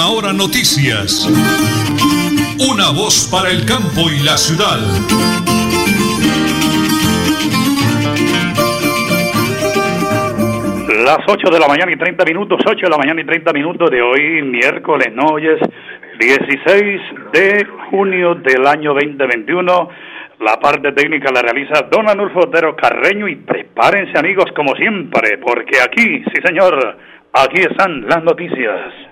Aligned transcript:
Hora 0.00 0.32
noticias. 0.32 1.28
Una 2.58 2.90
voz 2.90 3.28
para 3.30 3.50
el 3.50 3.66
campo 3.66 4.08
y 4.10 4.24
la 4.24 4.38
ciudad. 4.38 4.78
Las 11.04 11.18
8 11.28 11.50
de 11.50 11.60
la 11.60 11.68
mañana 11.68 11.92
y 11.92 11.96
30 11.96 12.24
minutos, 12.24 12.60
8 12.66 12.86
de 12.86 12.88
la 12.88 12.96
mañana 12.96 13.20
y 13.20 13.26
30 13.26 13.52
minutos 13.52 13.90
de 13.90 14.00
hoy, 14.00 14.42
miércoles, 14.42 15.12
no, 15.14 15.26
hoy 15.34 15.46
es 15.46 15.60
16 16.18 17.00
de 17.34 17.66
junio 17.90 18.34
del 18.36 18.66
año 18.66 18.94
2021. 18.94 19.88
La 20.40 20.58
parte 20.58 20.90
técnica 20.92 21.30
la 21.32 21.42
realiza 21.42 21.86
Don 21.90 22.08
Anulfo 22.08 22.40
Otero 22.40 22.74
Carreño 22.76 23.28
y 23.28 23.36
prepárense 23.36 24.18
amigos 24.18 24.46
como 24.56 24.74
siempre, 24.74 25.36
porque 25.38 25.80
aquí, 25.84 26.24
sí 26.32 26.42
señor, 26.42 26.96
aquí 27.34 27.60
están 27.60 28.08
las 28.08 28.24
noticias. 28.24 29.11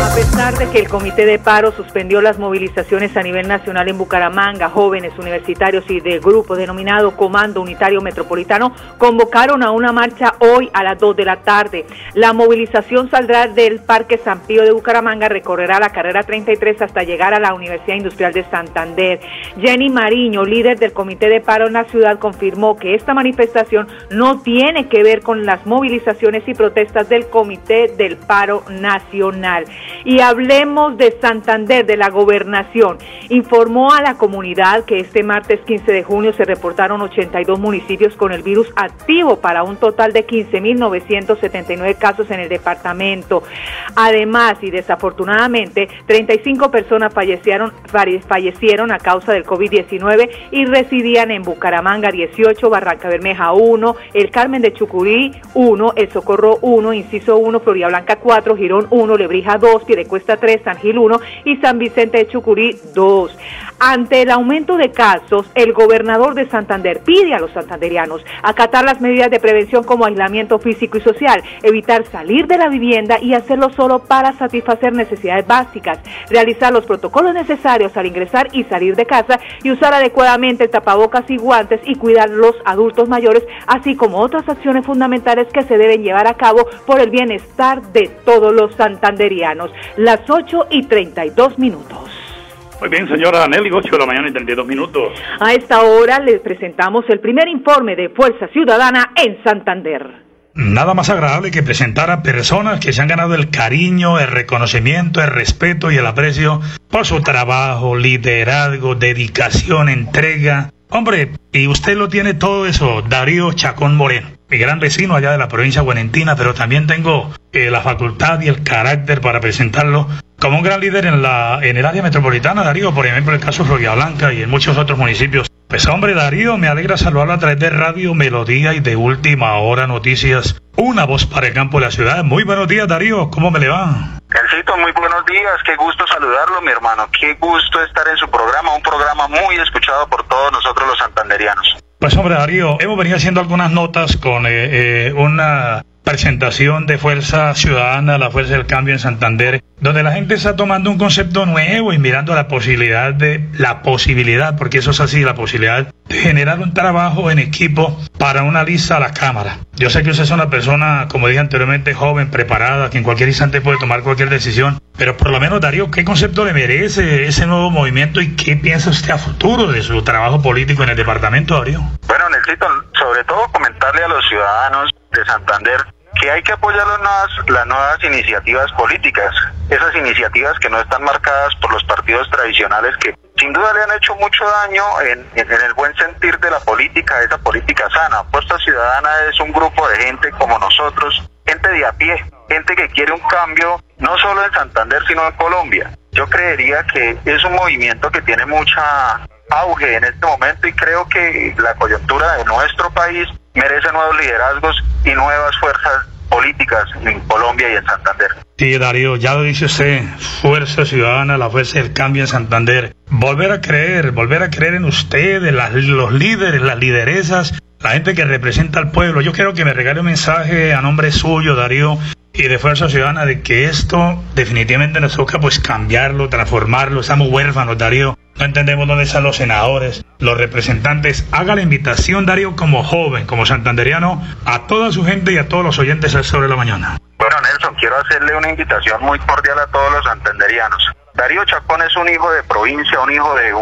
A 0.00 0.14
pesar 0.14 0.56
de 0.56 0.70
que 0.70 0.78
el 0.78 0.88
Comité 0.88 1.26
de 1.26 1.38
Paro 1.38 1.72
suspendió 1.72 2.22
las 2.22 2.38
movilizaciones 2.38 3.14
a 3.18 3.22
nivel 3.22 3.46
nacional 3.46 3.86
en 3.86 3.98
Bucaramanga, 3.98 4.70
jóvenes 4.70 5.12
universitarios 5.18 5.84
y 5.90 6.00
del 6.00 6.20
grupo 6.20 6.56
denominado 6.56 7.14
Comando 7.16 7.60
Unitario 7.60 8.00
Metropolitano 8.00 8.74
convocaron 8.96 9.62
a 9.62 9.72
una 9.72 9.92
marcha 9.92 10.36
hoy 10.38 10.70
a 10.72 10.82
las 10.82 10.98
2 10.98 11.16
de 11.16 11.24
la 11.26 11.36
tarde. 11.42 11.84
La 12.14 12.32
movilización 12.32 13.10
saldrá 13.10 13.46
del 13.46 13.80
Parque 13.80 14.16
San 14.16 14.40
Pío 14.40 14.62
de 14.62 14.72
Bucaramanga, 14.72 15.28
recorrerá 15.28 15.78
la 15.78 15.90
carrera 15.90 16.22
33 16.22 16.80
hasta 16.80 17.02
llegar 17.02 17.34
a 17.34 17.40
la 17.40 17.52
Universidad 17.52 17.96
Industrial 17.96 18.32
de 18.32 18.44
Santander. 18.44 19.20
Jenny 19.60 19.90
Mariño, 19.90 20.44
líder 20.44 20.78
del 20.78 20.94
Comité 20.94 21.28
de 21.28 21.42
Paro 21.42 21.66
en 21.66 21.74
la 21.74 21.84
ciudad, 21.84 22.18
confirmó 22.18 22.76
que 22.76 22.94
esta 22.94 23.12
manifestación 23.12 23.86
no 24.10 24.40
tiene 24.40 24.88
que 24.88 25.02
ver 25.02 25.20
con 25.20 25.44
las 25.44 25.66
movilizaciones 25.66 26.48
y 26.48 26.54
protestas 26.54 27.10
del 27.10 27.28
Comité 27.28 27.88
del 27.88 28.16
Paro 28.16 28.64
Nacional 28.70 29.66
y 30.04 30.20
hablemos 30.20 30.96
de 30.96 31.16
Santander, 31.20 31.86
de 31.86 31.96
la 31.96 32.10
gobernación. 32.10 32.98
Informó 33.28 33.92
a 33.92 34.02
la 34.02 34.16
comunidad 34.16 34.84
que 34.84 35.00
este 35.00 35.22
martes 35.22 35.60
15 35.60 35.92
de 35.92 36.02
junio 36.02 36.32
se 36.32 36.44
reportaron 36.44 37.00
82 37.00 37.58
municipios 37.58 38.14
con 38.16 38.32
el 38.32 38.42
virus 38.42 38.72
activo 38.76 39.36
para 39.36 39.62
un 39.62 39.76
total 39.76 40.12
de 40.12 40.26
15.979 40.26 41.96
casos 41.98 42.30
en 42.30 42.40
el 42.40 42.48
departamento. 42.48 43.42
Además, 43.96 44.56
y 44.62 44.70
desafortunadamente, 44.70 45.88
35 46.06 46.70
personas 46.70 47.12
fallecieron, 47.12 47.72
fallecieron 48.26 48.92
a 48.92 48.98
causa 48.98 49.32
del 49.32 49.44
COVID-19 49.44 50.30
y 50.50 50.64
residían 50.64 51.30
en 51.30 51.42
Bucaramanga 51.42 52.10
18, 52.10 52.70
Barranca 52.70 53.08
Bermeja 53.08 53.52
1, 53.52 53.96
El 54.14 54.30
Carmen 54.30 54.62
de 54.62 54.72
Chucurí 54.72 55.32
1, 55.54 55.92
El 55.96 56.10
Socorro 56.10 56.58
1, 56.62 56.92
Inciso 56.92 57.36
1, 57.36 57.60
Florida 57.60 57.88
Blanca 57.88 58.16
4, 58.16 58.56
Girón 58.56 58.86
1, 58.90 59.16
Lebrija 59.16 59.58
2, 59.58 59.79
Cuesta 60.08 60.36
3, 60.36 60.62
San 60.64 60.76
Gil 60.78 60.98
1 60.98 61.20
y 61.44 61.56
San 61.56 61.78
Vicente 61.78 62.18
de 62.18 62.28
Chucurí 62.28 62.78
2. 62.94 63.36
Ante 63.82 64.22
el 64.22 64.30
aumento 64.30 64.76
de 64.76 64.90
casos, 64.90 65.50
el 65.54 65.72
gobernador 65.72 66.34
de 66.34 66.48
Santander 66.48 67.00
pide 67.00 67.32
a 67.32 67.40
los 67.40 67.50
santanderianos 67.52 68.22
acatar 68.42 68.84
las 68.84 69.00
medidas 69.00 69.30
de 69.30 69.40
prevención 69.40 69.84
como 69.84 70.04
aislamiento 70.04 70.58
físico 70.58 70.98
y 70.98 71.00
social, 71.00 71.42
evitar 71.62 72.04
salir 72.06 72.46
de 72.46 72.58
la 72.58 72.68
vivienda 72.68 73.18
y 73.20 73.32
hacerlo 73.32 73.70
solo 73.70 74.00
para 74.00 74.34
satisfacer 74.34 74.92
necesidades 74.92 75.46
básicas, 75.46 75.98
realizar 76.28 76.72
los 76.72 76.84
protocolos 76.84 77.32
necesarios 77.32 77.96
al 77.96 78.06
ingresar 78.06 78.48
y 78.52 78.64
salir 78.64 78.96
de 78.96 79.06
casa 79.06 79.40
y 79.62 79.70
usar 79.70 79.94
adecuadamente 79.94 80.68
tapabocas 80.68 81.28
y 81.30 81.38
guantes 81.38 81.80
y 81.84 81.94
cuidar 81.94 82.28
los 82.28 82.54
adultos 82.66 83.08
mayores, 83.08 83.44
así 83.66 83.96
como 83.96 84.18
otras 84.18 84.46
acciones 84.46 84.84
fundamentales 84.84 85.48
que 85.52 85.62
se 85.62 85.78
deben 85.78 86.02
llevar 86.02 86.26
a 86.26 86.34
cabo 86.34 86.66
por 86.86 87.00
el 87.00 87.08
bienestar 87.08 87.80
de 87.92 88.08
todos 88.24 88.52
los 88.52 88.74
santanderianos. 88.74 89.69
Las 89.96 90.20
8 90.28 90.66
y 90.70 90.86
32 90.86 91.58
minutos. 91.58 91.98
Muy 92.80 92.88
bien, 92.88 93.06
señora 93.08 93.46
Nelly, 93.46 93.70
8 93.70 93.90
de 93.90 93.98
la 93.98 94.06
mañana 94.06 94.28
y 94.28 94.32
32 94.32 94.66
minutos. 94.66 95.12
A 95.38 95.52
esta 95.52 95.82
hora 95.82 96.18
les 96.18 96.40
presentamos 96.40 97.04
el 97.08 97.20
primer 97.20 97.46
informe 97.48 97.94
de 97.94 98.08
Fuerza 98.08 98.48
Ciudadana 98.48 99.12
en 99.22 99.42
Santander. 99.44 100.30
Nada 100.54 100.94
más 100.94 101.10
agradable 101.10 101.50
que 101.50 101.62
presentar 101.62 102.10
a 102.10 102.22
personas 102.22 102.80
que 102.80 102.92
se 102.92 103.02
han 103.02 103.08
ganado 103.08 103.34
el 103.34 103.50
cariño, 103.50 104.18
el 104.18 104.28
reconocimiento, 104.28 105.22
el 105.22 105.30
respeto 105.30 105.90
y 105.90 105.96
el 105.96 106.06
aprecio 106.06 106.60
por 106.88 107.06
su 107.06 107.20
trabajo, 107.20 107.96
liderazgo, 107.96 108.94
dedicación, 108.94 109.88
entrega. 109.88 110.70
Hombre, 110.88 111.30
y 111.52 111.68
usted 111.68 111.96
lo 111.96 112.08
tiene 112.08 112.34
todo 112.34 112.66
eso, 112.66 113.02
Darío 113.02 113.52
Chacón 113.52 113.96
Moreno, 113.96 114.28
mi 114.48 114.58
gran 114.58 114.80
vecino 114.80 115.14
allá 115.14 115.30
de 115.30 115.38
la 115.38 115.48
provincia 115.48 115.82
guarentina, 115.82 116.34
pero 116.34 116.52
también 116.52 116.88
tengo 116.88 117.30
eh, 117.52 117.70
la 117.70 117.80
facultad 117.80 118.40
y 118.40 118.48
el 118.48 118.62
carácter 118.62 119.20
para 119.20 119.40
presentarlo 119.40 120.06
como 120.40 120.56
un 120.56 120.62
gran 120.62 120.80
líder 120.80 121.04
en, 121.04 121.20
la, 121.20 121.58
en 121.62 121.76
el 121.76 121.84
área 121.84 122.02
metropolitana, 122.02 122.64
Darío, 122.64 122.94
por 122.94 123.06
ejemplo, 123.06 123.34
el 123.34 123.40
caso 123.40 123.62
de 123.62 123.68
Florida 123.68 123.94
Blanca 123.94 124.32
y 124.32 124.42
en 124.42 124.48
muchos 124.48 124.78
otros 124.78 124.98
municipios. 124.98 125.50
Pues 125.68 125.86
hombre, 125.86 126.14
Darío, 126.14 126.56
me 126.56 126.66
alegra 126.66 126.96
saludarlo 126.96 127.34
a 127.34 127.38
través 127.38 127.58
de 127.58 127.70
Radio 127.70 128.14
Melodía 128.14 128.72
y 128.74 128.80
de 128.80 128.96
Última 128.96 129.54
Hora 129.58 129.86
Noticias. 129.86 130.60
Una 130.76 131.04
voz 131.04 131.26
para 131.26 131.48
el 131.48 131.54
campo 131.54 131.78
de 131.78 131.86
la 131.86 131.92
ciudad. 131.92 132.24
Muy 132.24 132.42
buenos 132.42 132.66
días, 132.68 132.88
Darío. 132.88 133.30
¿Cómo 133.30 133.50
me 133.50 133.60
le 133.60 133.68
va? 133.68 134.18
Elcito, 134.30 134.76
muy 134.78 134.92
buenos 134.92 135.24
días. 135.26 135.52
Qué 135.64 135.76
gusto 135.76 136.06
saludarlo, 136.06 136.62
mi 136.62 136.72
hermano. 136.72 137.06
Qué 137.20 137.34
gusto 137.34 137.82
estar 137.84 138.08
en 138.08 138.16
su 138.16 138.28
programa. 138.30 138.74
Un 138.74 138.82
programa 138.82 139.28
muy 139.28 139.56
escuchado 139.56 140.08
por 140.08 140.26
todos 140.26 140.52
nosotros 140.52 140.88
los 140.88 140.98
santanderianos. 140.98 141.76
Pues 141.98 142.16
hombre, 142.16 142.34
Darío, 142.34 142.78
hemos 142.80 142.96
venido 142.96 143.16
haciendo 143.16 143.40
algunas 143.40 143.70
notas 143.70 144.16
con 144.16 144.46
eh, 144.46 145.08
eh, 145.08 145.12
una 145.12 145.84
presentación 146.04 146.86
de 146.86 146.98
Fuerza 146.98 147.54
Ciudadana, 147.54 148.18
la 148.18 148.30
Fuerza 148.30 148.54
del 148.54 148.66
Cambio 148.66 148.94
en 148.94 148.98
Santander, 148.98 149.62
donde 149.80 150.02
la 150.02 150.12
gente 150.12 150.34
está 150.34 150.56
tomando 150.56 150.90
un 150.90 150.98
concepto 150.98 151.46
nuevo 151.46 151.92
y 151.92 151.98
mirando 151.98 152.34
la 152.34 152.48
posibilidad 152.48 153.14
de, 153.14 153.46
la 153.54 153.82
posibilidad, 153.82 154.56
porque 154.56 154.78
eso 154.78 154.90
es 154.90 155.00
así, 155.00 155.22
la 155.22 155.34
posibilidad 155.34 155.86
de 156.08 156.16
generar 156.16 156.58
un 156.60 156.74
trabajo 156.74 157.30
en 157.30 157.38
equipo 157.38 157.98
para 158.18 158.42
una 158.42 158.64
lista 158.64 158.96
a 158.96 159.00
la 159.00 159.12
Cámara. 159.12 159.58
Yo 159.76 159.88
sé 159.88 160.02
que 160.02 160.10
usted 160.10 160.24
es 160.24 160.30
una 160.30 160.50
persona, 160.50 161.06
como 161.08 161.28
dije 161.28 161.40
anteriormente, 161.40 161.94
joven, 161.94 162.30
preparada, 162.30 162.90
que 162.90 162.98
en 162.98 163.04
cualquier 163.04 163.28
instante 163.28 163.60
puede 163.60 163.78
tomar 163.78 164.02
cualquier 164.02 164.28
decisión, 164.28 164.80
pero 164.96 165.16
por 165.16 165.30
lo 165.30 165.40
menos, 165.40 165.60
Darío, 165.60 165.90
¿qué 165.90 166.04
concepto 166.04 166.44
le 166.44 166.52
merece 166.52 167.26
ese 167.26 167.46
nuevo 167.46 167.70
movimiento 167.70 168.20
y 168.20 168.36
qué 168.36 168.56
piensa 168.56 168.90
usted 168.90 169.10
a 169.10 169.18
futuro 169.18 169.68
de 169.68 169.82
su 169.82 170.02
trabajo 170.02 170.42
político 170.42 170.82
en 170.82 170.90
el 170.90 170.96
departamento, 170.96 171.56
Darío? 171.56 171.80
Bueno, 172.06 172.28
necesito 172.28 172.66
sobre 172.98 173.24
todo 173.24 173.48
comentarle 173.52 174.04
a 174.04 174.08
los 174.08 174.28
ciudadanos 174.28 174.90
de 175.12 175.24
Santander 175.24 175.80
que 176.20 176.30
hay 176.30 176.42
que 176.42 176.52
apoyar 176.52 176.86
las 176.86 176.98
nuevas, 176.98 177.30
las 177.48 177.66
nuevas 177.66 178.04
iniciativas 178.04 178.70
políticas, 178.72 179.34
esas 179.68 179.94
iniciativas 179.94 180.58
que 180.58 180.68
no 180.68 180.80
están 180.80 181.02
marcadas 181.02 181.54
por 181.56 181.72
los 181.72 181.82
partidos 181.84 182.28
tradicionales 182.30 182.96
que 182.98 183.14
sin 183.38 183.52
duda 183.52 183.72
le 183.72 183.82
han 183.82 183.96
hecho 183.96 184.14
mucho 184.16 184.44
daño 184.44 184.82
en, 185.00 185.26
en, 185.34 185.50
el 185.50 185.72
buen 185.74 185.94
sentir 185.96 186.38
de 186.40 186.50
la 186.50 186.60
política, 186.60 187.22
esa 187.22 187.38
política 187.38 187.88
sana. 187.88 188.22
Puesta 188.24 188.58
Ciudadana 188.58 189.10
es 189.32 189.40
un 189.40 189.50
grupo 189.50 189.88
de 189.88 189.96
gente 189.96 190.30
como 190.32 190.58
nosotros, 190.58 191.26
gente 191.46 191.68
de 191.70 191.86
a 191.86 191.92
pie, 191.92 192.22
gente 192.48 192.76
que 192.76 192.88
quiere 192.88 193.12
un 193.12 193.20
cambio 193.20 193.82
no 193.96 194.18
solo 194.18 194.44
en 194.44 194.52
Santander, 194.52 195.02
sino 195.06 195.26
en 195.26 195.32
Colombia. 195.32 195.90
Yo 196.12 196.26
creería 196.28 196.84
que 196.92 197.16
es 197.24 197.44
un 197.44 197.54
movimiento 197.54 198.10
que 198.10 198.20
tiene 198.22 198.44
mucha 198.44 199.20
auge 199.50 199.96
en 199.96 200.04
este 200.04 200.26
momento 200.26 200.66
y 200.66 200.72
creo 200.72 201.06
que 201.08 201.54
la 201.58 201.74
coyuntura 201.74 202.36
de 202.36 202.44
nuestro 202.44 202.90
país 202.90 203.28
merece 203.54 203.92
nuevos 203.92 204.16
liderazgos 204.20 204.76
y 205.04 205.10
nuevas 205.10 205.56
fuerzas 205.58 206.06
políticas 206.28 206.84
en 207.04 207.20
Colombia 207.20 207.72
y 207.72 207.76
en 207.76 207.84
Santander. 207.84 208.30
Sí, 208.56 208.78
Darío, 208.78 209.16
ya 209.16 209.34
lo 209.34 209.42
dice 209.42 209.64
usted, 209.64 210.04
Fuerza 210.42 210.84
Ciudadana, 210.84 211.36
la 211.36 211.50
Fuerza 211.50 211.80
del 211.80 211.92
Cambio 211.92 212.22
en 212.22 212.28
Santander. 212.28 212.94
Volver 213.08 213.50
a 213.50 213.60
creer, 213.60 214.12
volver 214.12 214.42
a 214.42 214.50
creer 214.50 214.74
en 214.74 214.84
usted, 214.84 215.44
en 215.44 215.56
los 215.96 216.12
líderes, 216.12 216.60
las 216.60 216.78
lideresas, 216.78 217.54
la 217.80 217.90
gente 217.90 218.14
que 218.14 218.24
representa 218.24 218.78
al 218.78 218.92
pueblo. 218.92 219.20
Yo 219.22 219.32
quiero 219.32 219.54
que 219.54 219.64
me 219.64 219.72
regale 219.72 220.00
un 220.00 220.06
mensaje 220.06 220.72
a 220.74 220.82
nombre 220.82 221.10
suyo, 221.10 221.56
Darío, 221.56 221.98
y 222.32 222.48
de 222.48 222.58
Fuerza 222.58 222.88
Ciudadana, 222.88 223.26
de 223.26 223.42
que 223.42 223.64
esto 223.64 224.22
definitivamente 224.34 225.00
nos 225.00 225.16
toca 225.16 225.38
pues 225.40 225.58
cambiarlo, 225.58 226.28
transformarlo. 226.28 227.00
Estamos 227.00 227.28
huérfanos, 227.28 227.76
Darío. 227.76 228.16
No 228.36 228.44
entendemos 228.44 228.88
dónde 228.88 229.04
están 229.04 229.22
los 229.22 229.36
senadores, 229.36 230.04
los 230.18 230.38
representantes. 230.38 231.26
Haga 231.32 231.54
la 231.54 231.62
invitación, 231.62 232.26
Darío, 232.26 232.56
como 232.56 232.82
joven, 232.82 233.26
como 233.26 233.44
santanderiano, 233.44 234.22
a 234.44 234.66
toda 234.66 234.92
su 234.92 235.04
gente 235.04 235.32
y 235.32 235.38
a 235.38 235.48
todos 235.48 235.64
los 235.64 235.78
oyentes 235.78 236.12
sobre 236.12 236.48
la 236.48 236.56
mañana. 236.56 236.98
Bueno, 237.18 237.36
Nelson, 237.42 237.74
quiero 237.74 237.96
hacerle 237.98 238.34
una 238.34 238.48
invitación 238.50 239.02
muy 239.02 239.18
cordial 239.18 239.58
a 239.58 239.66
todos 239.66 239.92
los 239.92 240.04
santanderianos. 240.04 240.90
Darío 241.20 241.44
Chacón 241.44 241.82
es 241.82 241.94
un 241.96 242.08
hijo 242.08 242.32
de 242.32 242.42
provincia, 242.44 242.98
un 242.98 243.12
hijo 243.12 243.34
de, 243.34 243.52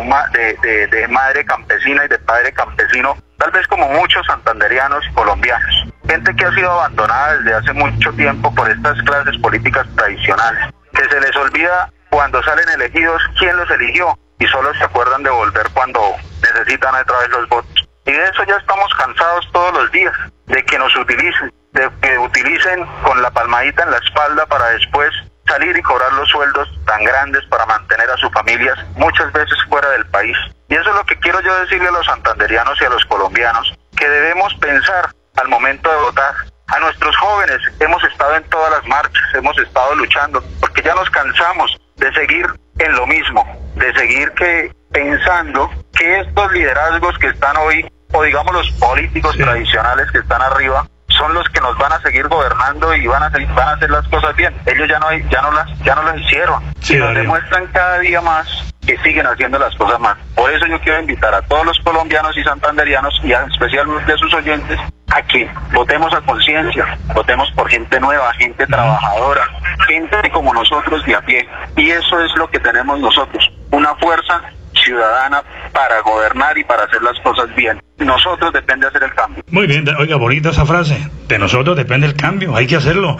de, 0.62 0.86
de, 0.86 1.08
madre 1.08 1.44
campesina 1.44 2.04
y 2.04 2.08
de 2.08 2.16
padre 2.20 2.52
campesino, 2.52 3.16
tal 3.36 3.50
vez 3.50 3.66
como 3.66 3.88
muchos 3.88 4.24
santanderianos 4.26 5.04
y 5.10 5.12
colombianos. 5.12 5.88
Gente 6.08 6.36
que 6.36 6.44
ha 6.44 6.54
sido 6.54 6.70
abandonada 6.70 7.36
desde 7.38 7.54
hace 7.54 7.72
mucho 7.72 8.12
tiempo 8.12 8.54
por 8.54 8.70
estas 8.70 9.02
clases 9.02 9.36
políticas 9.38 9.84
tradicionales, 9.96 10.72
que 10.94 11.08
se 11.08 11.20
les 11.20 11.34
olvida 11.34 11.92
cuando 12.10 12.40
salen 12.44 12.68
elegidos 12.68 13.20
quién 13.40 13.56
los 13.56 13.68
eligió 13.72 14.16
y 14.38 14.46
solo 14.46 14.72
se 14.74 14.84
acuerdan 14.84 15.24
de 15.24 15.30
volver 15.30 15.66
cuando 15.74 16.00
necesitan 16.40 16.94
otra 16.94 17.18
vez 17.18 17.30
los 17.30 17.48
votos. 17.48 17.88
Y 18.06 18.12
de 18.12 18.22
eso 18.22 18.44
ya 18.44 18.54
estamos 18.54 18.94
cansados 18.94 19.48
todos 19.50 19.72
los 19.74 19.90
días, 19.90 20.14
de 20.46 20.62
que 20.62 20.78
nos 20.78 20.94
utilicen, 20.94 21.52
de 21.72 21.90
que 22.02 22.18
utilicen 22.18 22.86
con 23.02 23.20
la 23.20 23.32
palmadita 23.32 23.82
en 23.82 23.90
la 23.90 23.98
espalda 23.98 24.46
para 24.46 24.68
después 24.70 25.10
salir 25.48 25.76
y 25.76 25.82
cobrar 25.82 26.12
los 26.12 26.28
sueldos 26.28 26.68
tan 26.86 27.02
grandes 27.02 27.44
para 27.46 27.66
mantener 27.66 28.08
a 28.10 28.16
sus 28.16 28.30
familias, 28.32 28.78
muchas 28.96 29.32
veces 29.32 29.56
fuera 29.68 29.88
del 29.90 30.06
país. 30.06 30.36
Y 30.68 30.74
eso 30.74 30.88
es 30.88 30.96
lo 30.96 31.04
que 31.04 31.18
quiero 31.18 31.40
yo 31.40 31.60
decirle 31.60 31.88
a 31.88 31.92
los 31.92 32.06
santanderianos 32.06 32.80
y 32.80 32.84
a 32.84 32.90
los 32.90 33.04
colombianos, 33.06 33.74
que 33.96 34.08
debemos 34.08 34.54
pensar 34.56 35.10
al 35.36 35.48
momento 35.48 35.90
de 35.90 35.96
votar. 35.98 36.34
A 36.68 36.78
nuestros 36.80 37.16
jóvenes 37.16 37.58
hemos 37.80 38.04
estado 38.04 38.36
en 38.36 38.44
todas 38.44 38.70
las 38.70 38.86
marchas, 38.86 39.24
hemos 39.34 39.58
estado 39.58 39.94
luchando, 39.94 40.42
porque 40.60 40.82
ya 40.82 40.94
nos 40.94 41.08
cansamos 41.10 41.80
de 41.96 42.12
seguir 42.12 42.46
en 42.78 42.94
lo 42.94 43.06
mismo, 43.06 43.44
de 43.74 43.92
seguir 43.94 44.30
que 44.32 44.70
pensando 44.92 45.70
que 45.96 46.20
estos 46.20 46.52
liderazgos 46.52 47.18
que 47.18 47.28
están 47.28 47.56
hoy, 47.56 47.90
o 48.12 48.22
digamos 48.22 48.52
los 48.52 48.70
políticos 48.72 49.36
tradicionales 49.36 50.10
que 50.10 50.18
están 50.18 50.42
arriba, 50.42 50.86
son 51.18 51.34
los 51.34 51.46
que 51.50 51.60
nos 51.60 51.76
van 51.76 51.92
a 51.92 52.00
seguir 52.00 52.26
gobernando 52.28 52.94
y 52.94 53.06
van 53.06 53.22
a, 53.22 53.28
van 53.28 53.68
a 53.68 53.72
hacer 53.72 53.90
las 53.90 54.06
cosas 54.08 54.34
bien. 54.36 54.54
Ellos 54.64 54.88
ya 54.88 54.98
no 54.98 55.12
ya 55.12 55.42
no 55.42 55.50
las 55.52 55.78
ya 55.80 55.94
no 55.94 56.02
las 56.04 56.18
hicieron 56.18 56.62
y 56.88 56.94
nos 56.94 57.14
demuestran 57.14 57.66
cada 57.68 57.98
día 57.98 58.20
más 58.20 58.46
que 58.86 58.96
siguen 58.98 59.26
haciendo 59.26 59.58
las 59.58 59.74
cosas 59.76 60.00
mal. 60.00 60.16
Por 60.34 60.50
eso 60.50 60.66
yo 60.66 60.80
quiero 60.80 61.00
invitar 61.00 61.34
a 61.34 61.42
todos 61.42 61.66
los 61.66 61.78
colombianos 61.80 62.36
y 62.38 62.42
santanderianos 62.42 63.20
y 63.22 63.32
especialmente 63.32 64.12
a 64.12 64.16
sus 64.16 64.32
oyentes 64.32 64.80
a 65.10 65.22
que 65.22 65.50
votemos 65.72 66.12
a 66.14 66.20
conciencia, 66.22 66.98
votemos 67.14 67.50
por 67.52 67.68
gente 67.68 68.00
nueva, 68.00 68.32
gente 68.34 68.66
trabajadora, 68.66 69.42
gente 69.86 70.30
como 70.30 70.54
nosotros 70.54 71.04
de 71.04 71.14
a 71.14 71.20
pie. 71.20 71.48
Y 71.76 71.90
eso 71.90 72.20
es 72.22 72.34
lo 72.36 72.48
que 72.48 72.60
tenemos 72.60 72.98
nosotros, 73.00 73.50
una 73.70 73.94
fuerza 73.96 74.42
ciudadana 74.74 75.42
para 75.72 76.00
gobernar 76.00 76.56
y 76.56 76.64
para 76.64 76.84
hacer 76.84 77.02
las 77.02 77.18
cosas 77.20 77.54
bien. 77.54 77.80
Nosotros 77.98 78.52
depende 78.52 78.86
hacer 78.86 79.02
el 79.02 79.12
cambio. 79.14 79.42
Muy 79.50 79.66
bien, 79.66 79.84
oiga, 79.98 80.16
bonita 80.16 80.50
esa 80.50 80.64
frase. 80.64 81.10
De 81.26 81.38
nosotros 81.38 81.76
depende 81.76 82.06
el 82.06 82.14
cambio, 82.14 82.56
hay 82.56 82.66
que 82.66 82.76
hacerlo. 82.76 83.18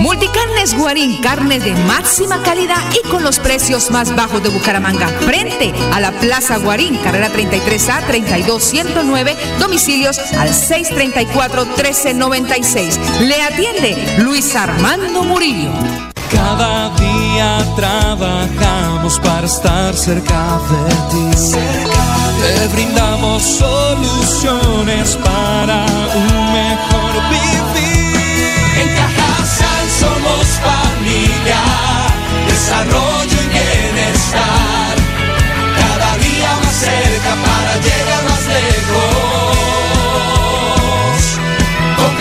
Multicarnes 0.00 0.76
Guarín, 0.78 1.20
carne 1.20 1.60
de 1.60 1.74
máxima 1.74 2.42
calidad 2.42 2.82
y 2.94 3.02
con 3.08 3.22
los 3.22 3.38
precios 3.38 3.90
más 3.90 4.16
bajos 4.16 4.42
de 4.42 4.48
Bucaramanga. 4.48 5.08
Frente 5.08 5.74
a 5.92 6.00
la 6.00 6.10
Plaza 6.12 6.56
Guarín, 6.56 6.96
carrera 6.96 7.30
33A 7.30 8.06
32109, 8.06 9.36
domicilios 9.58 10.18
al 10.38 10.48
634-1396. 10.48 12.98
Le 13.20 13.42
atiende 13.42 14.16
Luis 14.20 14.56
Armando 14.56 15.22
Murillo. 15.22 15.70
Cada 16.32 16.88
día 16.96 17.58
trabajamos 17.76 19.20
para 19.20 19.46
estar 19.46 19.94
cerca 19.94 20.58
de 20.70 20.94
ti. 21.10 21.28
Te 22.40 22.68
brindamos 22.68 23.42
soluciones 23.42 25.18
para 25.22 25.84
un 26.14 26.52
mejor 26.54 27.12
vivir. 27.28 27.50
Somos 30.00 30.46
familia, 30.66 31.62
desarrollo 32.48 33.38
y 33.44 33.48
bienestar. 33.48 34.94
Cada 35.76 36.10
día 36.16 36.50
más 36.62 36.76
cerca 36.86 37.32
para 37.44 37.72
llegar 37.86 38.22
más 38.28 38.44
lejos. 38.56 39.58
Con. 41.96 42.12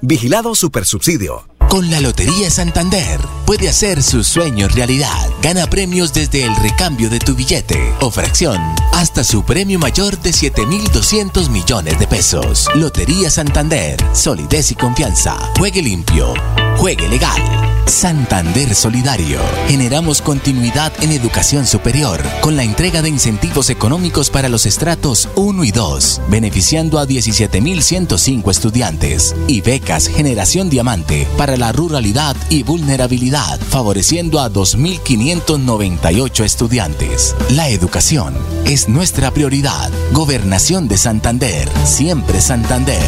Vigilado 0.00 0.54
Supersubsidio. 0.54 1.44
Con 1.72 1.90
la 1.90 2.02
Lotería 2.02 2.50
Santander 2.50 3.18
puede 3.46 3.66
hacer 3.66 4.02
sus 4.02 4.26
sueños 4.26 4.74
realidad. 4.74 5.30
Gana 5.40 5.66
premios 5.66 6.12
desde 6.12 6.44
el 6.44 6.54
recambio 6.56 7.08
de 7.08 7.18
tu 7.18 7.34
billete 7.34 7.94
o 8.02 8.10
fracción 8.10 8.60
hasta 8.92 9.24
su 9.24 9.42
premio 9.42 9.78
mayor 9.78 10.20
de 10.20 10.32
7.200 10.32 11.48
millones 11.48 11.98
de 11.98 12.06
pesos. 12.06 12.68
Lotería 12.74 13.30
Santander. 13.30 13.96
Solidez 14.12 14.70
y 14.70 14.74
confianza. 14.74 15.34
Juegue 15.56 15.80
limpio. 15.80 16.34
Juegue 16.76 17.08
legal. 17.08 17.40
Santander 17.86 18.74
Solidario. 18.74 19.40
Generamos 19.68 20.22
continuidad 20.22 20.92
en 21.02 21.12
educación 21.12 21.66
superior 21.66 22.22
con 22.40 22.56
la 22.56 22.62
entrega 22.62 23.02
de 23.02 23.08
incentivos 23.08 23.70
económicos 23.70 24.30
para 24.30 24.48
los 24.48 24.66
estratos 24.66 25.28
1 25.34 25.64
y 25.64 25.72
2, 25.72 26.22
beneficiando 26.28 26.98
a 26.98 27.06
17.105 27.06 28.50
estudiantes 28.50 29.34
y 29.48 29.60
becas 29.60 30.06
Generación 30.06 30.70
Diamante 30.70 31.26
para 31.36 31.56
la 31.62 31.70
ruralidad 31.70 32.34
y 32.50 32.64
vulnerabilidad, 32.64 33.60
favoreciendo 33.60 34.40
a 34.40 34.50
2.598 34.50 36.42
estudiantes. 36.42 37.36
La 37.50 37.68
educación 37.68 38.34
es 38.64 38.88
nuestra 38.88 39.30
prioridad. 39.30 39.88
Gobernación 40.10 40.88
de 40.88 40.98
Santander, 40.98 41.68
siempre 41.84 42.40
Santander. 42.40 43.00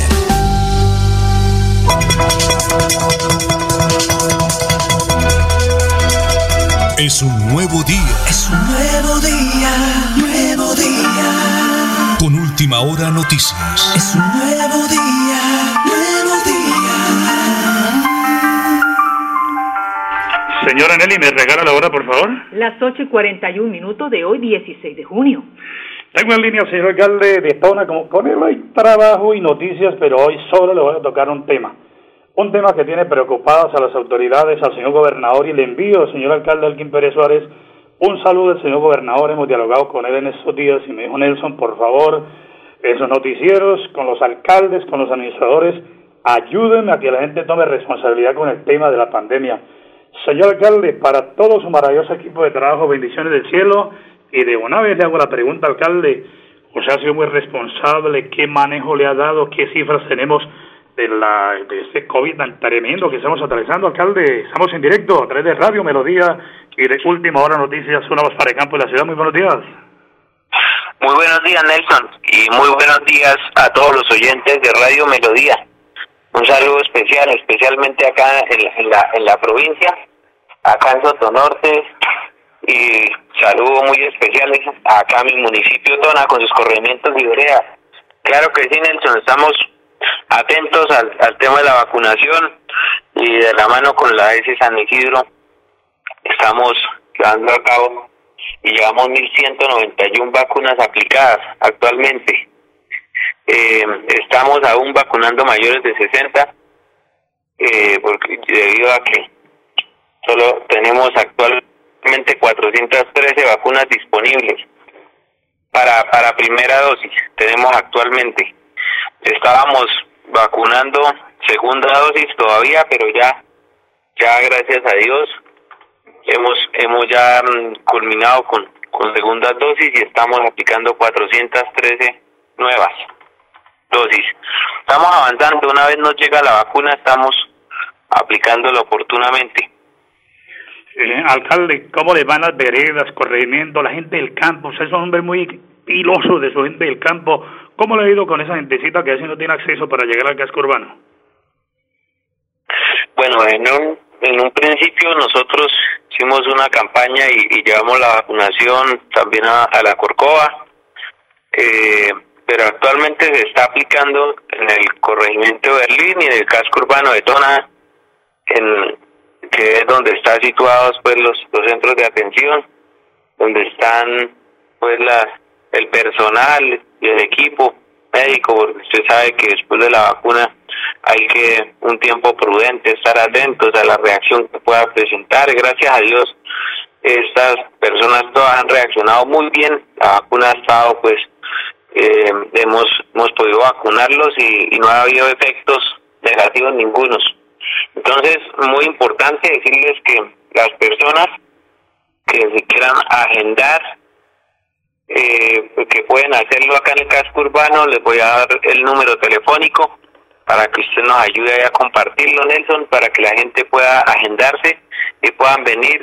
Es 6.97 7.23
un 7.23 7.49
nuevo 7.49 7.83
día. 7.83 8.19
Es 8.31 8.49
un 8.49 8.67
nuevo 8.73 9.19
día, 9.19 10.15
nuevo 10.17 10.75
día. 10.77 12.17
Con 12.21 12.39
última 12.39 12.79
hora 12.79 13.11
noticias. 13.11 13.53
Es 13.97 14.15
un 14.15 14.21
nuevo 14.39 14.87
día, 14.87 15.34
Señora 20.75 20.97
Nelly, 20.97 21.23
¿me 21.23 21.31
regala 21.31 21.63
la 21.63 21.71
hora, 21.71 21.89
por 21.89 22.05
favor? 22.05 22.31
Las 22.51 22.83
8 22.83 23.03
y 23.03 23.07
41 23.07 23.71
minutos 23.71 24.11
de 24.11 24.25
hoy, 24.25 24.39
16 24.39 24.97
de 24.97 25.05
junio. 25.05 25.45
Tengo 26.13 26.35
en 26.35 26.43
línea 26.43 26.63
al 26.63 26.69
señor 26.69 26.89
alcalde 26.89 27.41
de 27.43 27.51
Tona. 27.61 27.87
Como 27.87 28.09
con 28.09 28.27
él 28.27 28.43
hay 28.43 28.57
trabajo 28.75 29.35
y 29.35 29.41
noticias, 29.41 29.95
pero 30.01 30.17
hoy 30.17 30.37
solo 30.51 30.75
le 30.75 30.81
voy 30.81 30.97
a 30.97 31.01
tocar 31.01 31.31
un 31.31 31.47
tema. 31.47 31.77
Un 32.35 32.51
tema 32.51 32.73
que 32.75 32.85
tiene 32.85 33.05
preocupadas 33.05 33.73
a 33.73 33.83
las 33.85 33.95
autoridades, 33.95 34.61
al 34.65 34.75
señor 34.75 34.91
gobernador, 34.91 35.47
y 35.47 35.53
le 35.53 35.63
envío, 35.63 36.11
señor 36.11 36.33
alcalde 36.33 36.67
Alquín 36.67 36.91
Pérez 36.91 37.15
Suárez, 37.15 37.45
un 38.01 38.21
saludo 38.25 38.55
del 38.55 38.63
señor 38.63 38.81
gobernador. 38.81 39.31
Hemos 39.31 39.47
dialogado 39.47 39.87
con 39.91 40.05
él 40.07 40.17
en 40.17 40.27
estos 40.27 40.57
días 40.57 40.83
y 40.89 40.93
me 40.93 41.05
dijo, 41.05 41.17
Nelson, 41.17 41.57
por 41.57 41.79
favor, 41.79 42.25
esos 42.83 43.09
noticieros, 43.09 43.81
con 43.93 44.07
los 44.07 44.21
alcaldes, 44.21 44.85
con 44.87 44.99
los 44.99 45.09
administradores, 45.09 45.81
ayúdenme 46.25 46.91
a 46.91 46.99
que 46.99 47.13
la 47.13 47.21
gente 47.21 47.45
tome 47.45 47.65
responsabilidad 47.65 48.35
con 48.35 48.49
el 48.49 48.65
tema 48.65 48.91
de 48.91 48.97
la 48.97 49.09
pandemia. 49.09 49.61
Señor 50.25 50.55
alcalde, 50.55 50.93
para 50.95 51.35
todo 51.35 51.61
su 51.61 51.69
maravilloso 51.69 52.15
equipo 52.15 52.45
de 52.45 52.51
trabajo, 52.51 52.89
bendiciones 52.89 53.33
del 53.33 53.51
cielo. 53.51 53.91
Y 54.33 54.45
de 54.45 54.57
una 54.57 54.81
vez 54.81 54.97
le 54.97 55.05
hago 55.05 55.19
la 55.19 55.29
pregunta, 55.29 55.67
alcalde, 55.67 56.27
usted 56.75 56.93
ha 56.93 57.01
sido 57.01 57.15
muy 57.15 57.27
responsable, 57.27 58.31
¿qué 58.31 58.47
manejo 58.47 58.97
le 58.97 59.07
ha 59.07 59.15
dado? 59.15 59.49
¿Qué 59.51 59.69
cifras 59.73 60.09
tenemos 60.09 60.43
de, 60.97 61.09
la, 61.09 61.55
de 61.69 61.81
este 61.83 62.07
COVID 62.07 62.37
tan 62.37 62.59
tremendo 62.59 63.11
que 63.11 63.17
estamos 63.17 63.41
atravesando, 63.43 63.87
alcalde? 63.87 64.43
Estamos 64.43 64.73
en 64.73 64.83
directo 64.83 65.23
a 65.23 65.29
través 65.29 65.45
de 65.45 65.55
Radio 65.55 65.85
Melodía 65.85 66.39
y 66.77 66.89
de 66.89 66.99
Última 67.05 67.43
Hora 67.43 67.59
Noticias, 67.59 68.05
una 68.11 68.23
voz 68.23 68.35
para 68.35 68.51
el 68.51 68.57
campo 68.57 68.77
de 68.77 68.85
la 68.85 68.89
ciudad. 68.89 69.07
Muy 69.07 69.15
buenos 69.15 69.35
días. 69.35 69.59
Muy 71.01 71.15
buenos 71.15 71.43
días, 71.45 71.63
Nelson, 71.65 72.09
y 72.23 72.57
muy 72.57 72.69
buenos 72.75 73.01
días 73.07 73.37
a 73.57 73.69
todos 73.73 73.95
los 73.95 74.11
oyentes 74.11 74.59
de 74.63 74.71
Radio 74.81 75.07
Melodía. 75.07 75.74
Un 76.35 76.47
saludo 76.47 76.81
especial, 76.81 77.29
especialmente 77.31 78.07
acá 78.07 78.41
en 78.51 78.65
la, 78.65 78.73
en 78.77 78.91
la, 78.91 79.11
en 79.15 79.25
la 79.25 79.37
provincia, 79.41 79.97
acá 80.65 80.93
en 80.93 81.05
Sotonorte, 81.05 81.85
y 82.67 83.01
saludo 83.41 83.83
muy 83.85 84.03
especial 84.05 84.53
acá 84.85 85.21
en 85.21 85.37
mi 85.37 85.43
municipio 85.43 86.01
Tona 86.01 86.25
con 86.25 86.41
sus 86.41 86.51
corregimientos 86.53 87.13
y 87.17 87.27
veredas. 87.27 87.63
Claro 88.23 88.49
que 88.53 88.63
sí, 88.63 88.81
Nelson, 88.81 89.19
estamos 89.19 89.53
atentos 90.31 90.87
al, 90.91 91.17
al 91.21 91.39
tema 91.39 91.59
de 91.59 91.65
la 91.65 91.75
vacunación 91.75 92.59
y 93.15 93.39
de 93.39 93.53
la 93.53 93.69
mano 93.69 93.95
con 93.95 94.17
la 94.17 94.35
S 94.35 94.57
San 94.59 94.77
Isidro 94.79 95.25
estamos 96.25 96.73
llevando 97.19 97.53
a 97.53 97.63
cabo 97.63 98.11
y 98.63 98.71
llevamos 98.71 99.09
1.191 99.09 100.33
vacunas 100.33 100.75
aplicadas 100.79 101.39
actualmente. 101.61 102.49
Eh, 103.47 103.85
estamos 104.21 104.59
aún 104.65 104.95
vacunando 104.95 105.45
mayores 105.45 105.83
de 105.83 105.95
60 105.95 106.55
eh, 107.59 107.99
porque 108.01 108.41
debido 108.49 108.91
a 108.91 109.05
que 109.05 109.31
solo 110.27 110.65
tenemos 110.69 111.11
actualmente 111.15 112.39
413 112.41 113.45
vacunas 113.45 113.87
disponibles 113.91 114.67
para 115.71 116.05
para 116.11 116.35
primera 116.37 116.81
dosis 116.83 117.13
tenemos 117.37 117.71
actualmente. 117.77 118.55
Estábamos 119.21 119.87
vacunando 120.29 121.01
segunda 121.47 121.93
dosis 122.01 122.35
todavía 122.39 122.87
pero 122.89 123.07
ya 123.15 123.45
ya 124.17 124.41
gracias 124.41 124.81
a 124.91 124.97
Dios 124.97 125.29
hemos 126.25 126.59
hemos 126.73 127.07
ya 127.11 127.43
mm, 127.43 127.75
culminado 127.85 128.43
con 128.45 128.71
con 128.91 129.15
segunda 129.15 129.53
dosis 129.53 129.91
y 129.93 130.03
estamos 130.03 130.41
aplicando 130.41 130.97
413 130.97 132.23
nuevas 132.57 133.14
dosis. 133.95 134.27
Estamos 134.81 135.09
avanzando, 135.13 135.69
una 135.71 135.87
vez 135.87 135.99
nos 135.99 136.15
llega 136.17 136.43
la 136.43 136.65
vacuna 136.65 136.91
estamos 136.91 137.31
aplicándolo 138.11 138.81
oportunamente. 138.81 139.71
Eh, 140.97 141.25
alcalde, 141.27 141.91
¿cómo 141.91 142.15
le 142.15 142.25
van 142.25 142.43
las 142.43 142.57
veredas, 142.57 143.11
corregimientos, 143.13 143.83
la 143.83 143.91
gente 143.91 144.17
del 144.17 144.35
campo? 144.35 144.69
Usted 144.69 144.85
es 144.85 144.93
un 144.93 145.03
hombre 145.05 145.23
muy 145.23 145.47
piloso 145.85 146.39
de 146.39 146.53
su 146.53 146.63
gente 146.63 146.85
del 146.85 146.99
campo. 146.99 147.45
¿Cómo 147.77 147.97
le 147.97 148.05
ha 148.05 148.13
ido 148.13 148.27
con 148.27 148.41
esa 148.41 148.55
gentecita 148.55 149.03
que 149.03 149.13
así 149.13 149.25
no 149.25 149.37
tiene 149.37 149.55
acceso 149.55 149.89
para 149.89 150.07
llegar 150.07 150.29
al 150.29 150.37
casco 150.37 150.61
urbano? 150.61 150.99
Bueno, 153.17 153.37
en 153.49 153.63
un, 153.63 153.99
en 154.21 154.41
un 154.41 154.51
principio 154.53 155.15
nosotros 155.15 155.67
hicimos 156.11 156.47
una 156.47 156.69
campaña 156.69 157.27
y, 157.31 157.59
y 157.59 157.65
llevamos 157.65 157.99
la 157.99 158.15
vacunación 158.21 159.01
también 159.13 159.45
a, 159.47 159.65
a 159.65 159.83
la 159.83 159.95
Corcova. 159.95 160.67
Eh, 161.57 162.11
pero 162.47 162.65
actualmente 162.65 163.25
se 163.25 163.49
está 163.49 163.65
aplicando 163.65 164.37
en 164.51 164.71
el 164.71 165.01
corregimiento 165.01 165.75
de 165.75 165.87
Berlín 165.89 166.17
y 166.21 166.27
en 166.27 166.33
el 166.33 166.47
casco 166.47 166.81
urbano 166.81 167.13
de 167.13 167.23
Tona, 167.23 167.69
en, 168.47 168.99
que 169.51 169.73
es 169.79 169.87
donde 169.87 170.13
están 170.13 170.41
situados 170.43 170.99
pues 171.03 171.17
los, 171.17 171.39
los 171.53 171.71
centros 171.71 171.97
de 171.97 172.05
atención, 172.05 172.67
donde 173.39 173.63
están 173.69 174.37
pues 174.79 175.01
la, 175.01 175.41
el 175.73 175.89
personal 175.89 176.83
y 177.01 177.09
el 177.09 177.21
equipo 177.21 177.75
médico, 178.13 178.55
porque 178.55 178.83
usted 178.83 179.05
sabe 179.09 179.33
que 179.33 179.49
después 179.49 179.81
de 179.81 179.91
la 179.91 180.13
vacuna 180.13 180.55
hay 181.03 181.27
que 181.27 181.75
un 181.81 181.99
tiempo 181.99 182.35
prudente 182.37 182.93
estar 182.93 183.19
atentos 183.19 183.71
a 183.75 183.85
la 183.85 183.97
reacción 183.97 184.49
que 184.49 184.61
pueda 184.61 184.87
presentar. 184.93 185.53
Gracias 185.53 185.91
a 185.91 186.01
Dios 186.01 186.37
estas 187.05 187.57
personas 187.81 188.25
todas 188.33 188.61
han 188.61 188.69
reaccionado 188.69 189.27
muy 189.27 189.51
bien, 189.51 189.85
la 189.97 190.21
vacuna 190.21 190.49
ha 190.49 190.59
estado 190.59 191.01
pues 191.03 191.17
eh, 191.95 192.33
hemos 192.55 192.85
hemos 193.15 193.31
podido 193.33 193.61
vacunarlos 193.61 194.35
y, 194.37 194.79
no 194.79 194.89
ha 194.89 195.03
habido 195.03 195.29
efectos 195.29 195.79
negativos 196.23 196.75
ningunos. 196.75 197.23
Entonces, 197.95 198.39
muy 198.59 198.85
importante 198.85 199.49
decirles 199.49 200.01
que 200.05 200.35
las 200.55 200.71
personas 200.71 201.27
que 202.27 202.41
se 202.41 202.67
quieran 202.67 202.97
agendar, 203.09 203.99
eh, 205.09 205.71
que 205.89 206.03
pueden 206.03 206.35
hacerlo 206.35 206.75
acá 206.75 206.93
en 206.93 207.03
el 207.03 207.09
casco 207.09 207.41
urbano, 207.43 207.87
les 207.87 208.03
voy 208.03 208.19
a 208.19 208.27
dar 208.27 208.49
el 208.63 208.83
número 208.83 209.17
telefónico 209.19 209.99
para 210.45 210.67
que 210.67 210.81
usted 210.81 211.03
nos 211.03 211.21
ayude 211.21 211.65
a 211.65 211.71
compartirlo, 211.71 212.45
Nelson, 212.45 212.87
para 212.87 213.09
que 213.09 213.23
la 213.23 213.31
gente 213.31 213.65
pueda 213.67 214.01
agendarse 214.01 214.81
y 215.23 215.31
puedan 215.33 215.63
venir 215.65 216.03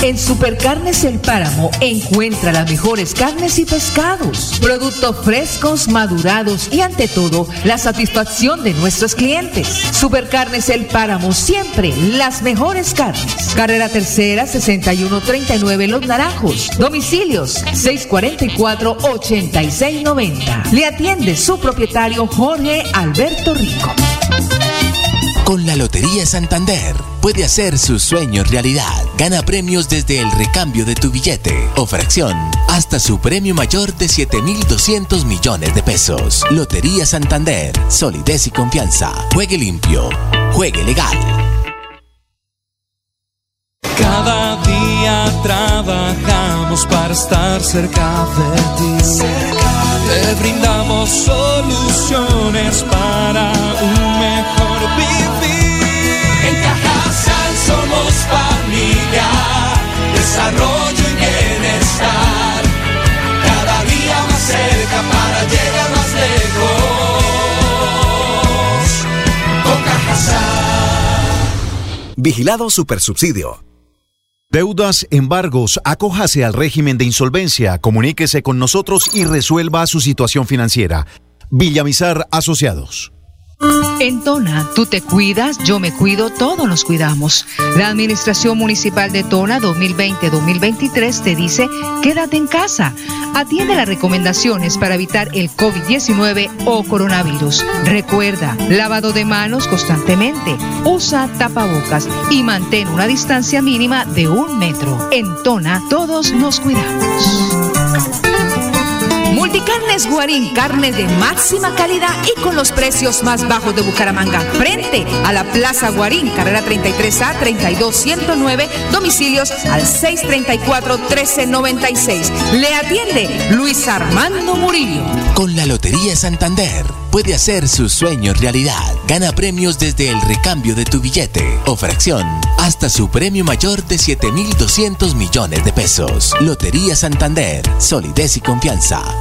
En 0.00 0.16
Supercarnes 0.16 1.02
El 1.02 1.18
Páramo 1.18 1.72
encuentra 1.80 2.52
las 2.52 2.70
mejores 2.70 3.14
carnes 3.14 3.58
y 3.58 3.64
pescados, 3.64 4.56
productos 4.60 5.24
frescos, 5.24 5.88
madurados 5.88 6.68
y 6.70 6.82
ante 6.82 7.08
todo 7.08 7.48
la 7.64 7.78
satisfacción 7.78 8.62
de 8.62 8.74
nuestros 8.74 9.16
clientes. 9.16 9.66
Supercarnes 9.66 10.68
El 10.68 10.86
Páramo 10.86 11.32
siempre 11.32 11.92
las 12.12 12.42
mejores 12.42 12.94
carnes. 12.94 13.54
Carrera 13.56 13.88
Tercera 13.88 14.46
6139 14.46 15.88
Los 15.88 16.06
Naranjos. 16.06 16.70
Domicilios 16.78 17.54
644 17.72 18.98
8690. 19.02 20.62
Le 20.72 20.86
atiende 20.86 21.36
su 21.36 21.58
propietario 21.58 22.28
Jorge 22.28 22.84
Alberto 22.94 23.52
Rico. 23.52 23.92
Con 25.48 25.64
la 25.64 25.76
Lotería 25.76 26.26
Santander 26.26 26.94
puede 27.22 27.42
hacer 27.42 27.78
sus 27.78 28.02
sueños 28.02 28.50
realidad. 28.50 29.02
Gana 29.16 29.40
premios 29.40 29.88
desde 29.88 30.20
el 30.20 30.30
recambio 30.32 30.84
de 30.84 30.94
tu 30.94 31.10
billete 31.10 31.70
o 31.76 31.86
fracción 31.86 32.36
hasta 32.68 33.00
su 33.00 33.18
premio 33.18 33.54
mayor 33.54 33.94
de 33.94 34.08
7.200 34.08 35.24
millones 35.24 35.74
de 35.74 35.82
pesos. 35.82 36.44
Lotería 36.50 37.06
Santander, 37.06 37.72
solidez 37.88 38.46
y 38.46 38.50
confianza. 38.50 39.10
Juegue 39.32 39.56
limpio, 39.56 40.10
juegue 40.52 40.84
legal. 40.84 41.16
Cada 43.96 44.62
día 44.64 45.32
trabajamos 45.42 46.84
para 46.84 47.14
estar 47.14 47.62
cerca 47.62 48.26
de 48.36 48.98
ti. 48.98 49.24
Te 50.08 50.34
brindamos 50.42 51.08
soluciones 51.08 52.84
para 52.90 53.50
un 53.80 54.20
mejor 54.20 54.96
vivir. 54.98 55.37
En 56.48 56.54
Cajasal 56.62 57.56
somos 57.56 58.12
familia, 58.34 59.28
desarrollo 60.14 61.04
y 61.12 61.14
bienestar. 61.20 62.62
Cada 63.44 63.84
día 63.84 64.18
más 64.30 64.42
cerca 64.54 64.98
para 65.12 65.40
llegar 65.44 65.90
más 65.96 66.10
lejos. 66.24 67.20
Con 69.64 69.78
Cajasal. 69.82 70.44
Vigilado 72.16 72.70
Supersubsidio. 72.70 73.62
Deudas, 74.50 75.06
embargos, 75.10 75.78
acójase 75.84 76.46
al 76.46 76.54
régimen 76.54 76.96
de 76.96 77.04
insolvencia, 77.04 77.76
comuníquese 77.76 78.42
con 78.42 78.58
nosotros 78.58 79.14
y 79.14 79.26
resuelva 79.26 79.86
su 79.86 80.00
situación 80.00 80.46
financiera. 80.46 81.06
Villamizar 81.50 82.26
Asociados. 82.30 83.12
En 84.00 84.22
Tona, 84.22 84.64
tú 84.74 84.86
te 84.86 85.02
cuidas, 85.02 85.58
yo 85.64 85.80
me 85.80 85.92
cuido, 85.92 86.30
todos 86.30 86.68
nos 86.68 86.84
cuidamos. 86.84 87.44
La 87.76 87.88
Administración 87.88 88.56
Municipal 88.56 89.10
de 89.10 89.24
Tona 89.24 89.58
2020-2023 89.58 91.22
te 91.24 91.34
dice, 91.34 91.68
quédate 92.02 92.36
en 92.36 92.46
casa. 92.46 92.94
Atiende 93.34 93.74
las 93.74 93.88
recomendaciones 93.88 94.78
para 94.78 94.94
evitar 94.94 95.30
el 95.34 95.50
COVID-19 95.50 96.50
o 96.66 96.84
coronavirus. 96.84 97.66
Recuerda, 97.84 98.56
lavado 98.68 99.12
de 99.12 99.24
manos 99.24 99.66
constantemente, 99.66 100.56
usa 100.84 101.28
tapabocas 101.38 102.08
y 102.30 102.44
mantén 102.44 102.88
una 102.88 103.08
distancia 103.08 103.60
mínima 103.60 104.04
de 104.04 104.28
un 104.28 104.58
metro. 104.58 105.08
En 105.10 105.26
Tona, 105.42 105.82
todos 105.90 106.32
nos 106.32 106.60
cuidamos. 106.60 107.67
Multicarnes 109.38 110.10
Guarín, 110.10 110.52
carne 110.52 110.90
de 110.90 111.06
máxima 111.06 111.72
calidad 111.76 112.10
y 112.26 112.34
con 112.40 112.56
los 112.56 112.72
precios 112.72 113.22
más 113.22 113.46
bajos 113.46 113.76
de 113.76 113.82
Bucaramanga. 113.82 114.40
Frente 114.40 115.06
a 115.24 115.32
la 115.32 115.44
Plaza 115.44 115.90
Guarín, 115.90 116.28
carrera 116.30 116.60
33A 116.64 117.38
32109, 117.38 118.68
domicilios 118.90 119.52
al 119.66 119.82
634-1396. 119.82 122.32
Le 122.54 122.74
atiende 122.74 123.50
Luis 123.52 123.86
Armando 123.86 124.56
Murillo. 124.56 125.04
Con 125.34 125.54
la 125.54 125.66
Lotería 125.66 126.16
Santander 126.16 126.84
puede 127.12 127.32
hacer 127.32 127.68
sus 127.68 127.92
sueños 127.92 128.40
realidad. 128.40 128.96
Gana 129.06 129.30
premios 129.30 129.78
desde 129.78 130.10
el 130.10 130.20
recambio 130.22 130.74
de 130.74 130.84
tu 130.84 131.00
billete 131.00 131.60
o 131.66 131.76
fracción 131.76 132.26
hasta 132.58 132.90
su 132.90 133.08
premio 133.08 133.44
mayor 133.44 133.84
de 133.84 133.96
7.200 133.96 135.14
millones 135.14 135.64
de 135.64 135.72
pesos. 135.72 136.34
Lotería 136.40 136.96
Santander, 136.96 137.62
solidez 137.78 138.36
y 138.36 138.40
confianza. 138.40 139.00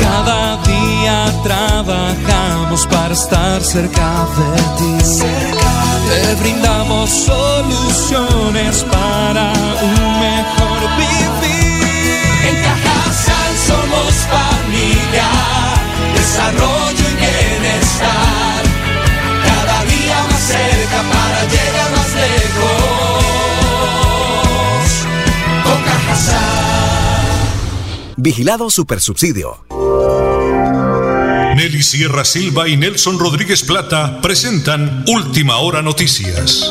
Cada 0.00 0.56
día 0.62 1.32
trabajamos 1.42 2.86
para 2.86 3.14
estar 3.14 3.62
cerca 3.62 4.26
de 4.36 4.62
ti. 4.78 4.92
Te 6.08 6.34
brindamos 6.42 7.10
soluciones 7.10 8.84
para 8.84 9.52
un 9.82 10.20
mejor 10.20 10.80
vivir. 10.96 11.82
En 12.48 12.56
Cajasal 12.62 13.52
somos 13.68 14.14
familia, 14.36 15.28
desarrollo 16.14 17.04
y 17.10 17.16
bienestar. 17.16 18.41
Vigilado 28.24 28.70
Supersubsidio. 28.70 29.66
Nelly 31.56 31.82
Sierra 31.82 32.24
Silva 32.24 32.68
y 32.68 32.76
Nelson 32.76 33.18
Rodríguez 33.18 33.64
Plata 33.64 34.20
presentan 34.20 35.02
Última 35.08 35.56
Hora 35.56 35.82
Noticias. 35.82 36.70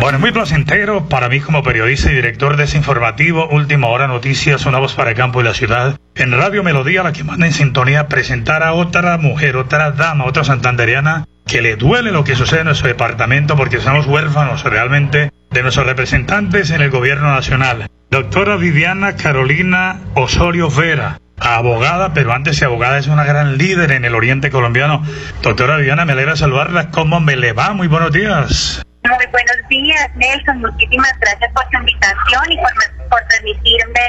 Bueno, 0.00 0.20
muy 0.20 0.30
placentero 0.30 1.08
para 1.08 1.28
mí 1.28 1.40
como 1.40 1.64
periodista 1.64 2.12
y 2.12 2.14
director 2.14 2.56
de 2.56 2.62
ese 2.62 2.76
informativo 2.76 3.48
Última 3.50 3.88
Hora 3.88 4.06
Noticias, 4.06 4.66
una 4.66 4.78
voz 4.78 4.94
para 4.94 5.10
el 5.10 5.16
campo 5.16 5.40
y 5.40 5.44
la 5.44 5.54
ciudad. 5.54 5.98
En 6.14 6.30
Radio 6.30 6.62
Melodía, 6.62 7.02
la 7.02 7.12
que 7.12 7.24
manda 7.24 7.46
en 7.46 7.52
sintonía, 7.52 8.06
presentar 8.06 8.62
a 8.62 8.74
otra 8.74 9.18
mujer, 9.18 9.56
otra 9.56 9.90
dama, 9.90 10.26
otra 10.26 10.44
santanderiana 10.44 11.26
que 11.50 11.60
le 11.60 11.74
duele 11.74 12.12
lo 12.12 12.22
que 12.22 12.36
sucede 12.36 12.60
en 12.60 12.66
nuestro 12.66 12.86
departamento 12.86 13.56
porque 13.56 13.80
somos 13.80 14.06
huérfanos 14.06 14.62
realmente 14.62 15.32
de 15.50 15.62
nuestros 15.62 15.84
representantes 15.84 16.70
en 16.70 16.80
el 16.80 16.90
gobierno 16.90 17.32
nacional. 17.32 17.88
Doctora 18.08 18.54
Viviana 18.54 19.16
Carolina 19.16 19.98
Osorio 20.14 20.70
Vera, 20.70 21.18
abogada, 21.40 22.14
pero 22.14 22.32
antes 22.32 22.60
de 22.60 22.66
abogada 22.66 22.98
es 22.98 23.08
una 23.08 23.24
gran 23.24 23.58
líder 23.58 23.90
en 23.90 24.04
el 24.04 24.14
oriente 24.14 24.48
colombiano. 24.50 25.02
Doctora 25.42 25.76
Viviana, 25.76 26.04
me 26.04 26.12
alegra 26.12 26.36
saludarla. 26.36 26.90
¿Cómo 26.90 27.18
me 27.18 27.34
le 27.34 27.52
va? 27.52 27.74
Muy 27.74 27.88
buenos 27.88 28.12
días. 28.12 28.82
Muy 29.10 29.26
buenos 29.26 29.68
días, 29.68 30.08
Nelson. 30.14 30.60
Muchísimas 30.60 31.12
gracias 31.18 31.52
por 31.52 31.64
su 31.70 31.78
invitación 31.78 32.52
y 32.52 32.56
por, 32.58 32.70
por 33.08 33.20
permitirme 33.26 34.00